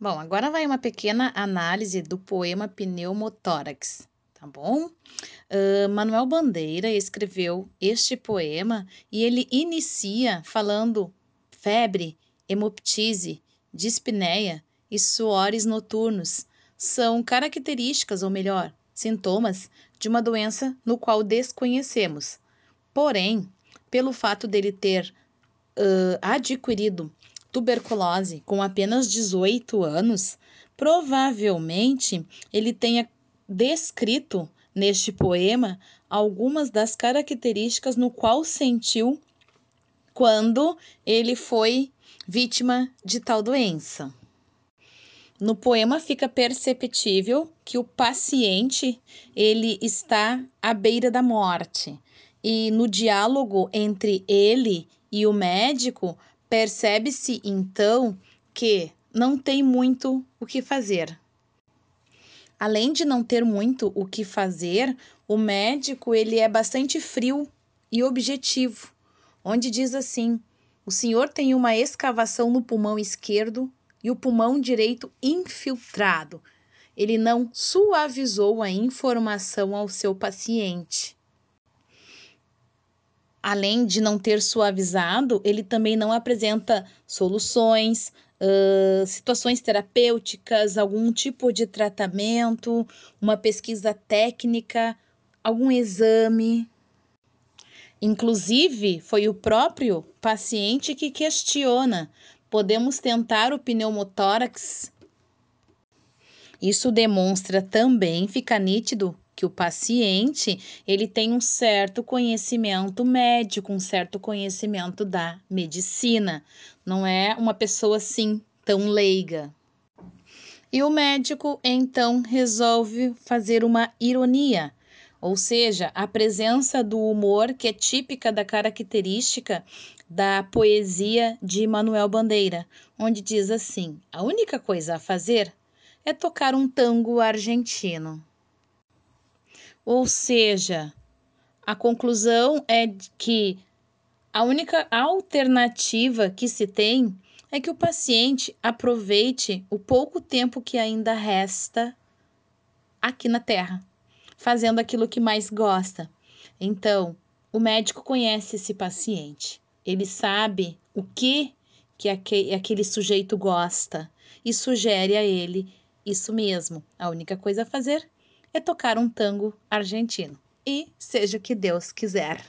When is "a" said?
78.62-78.70, 125.94-126.04, 134.12-134.24, 134.96-134.98, 141.66-141.74, 144.32-144.42, 165.16-165.24, 166.98-167.08, 167.62-167.66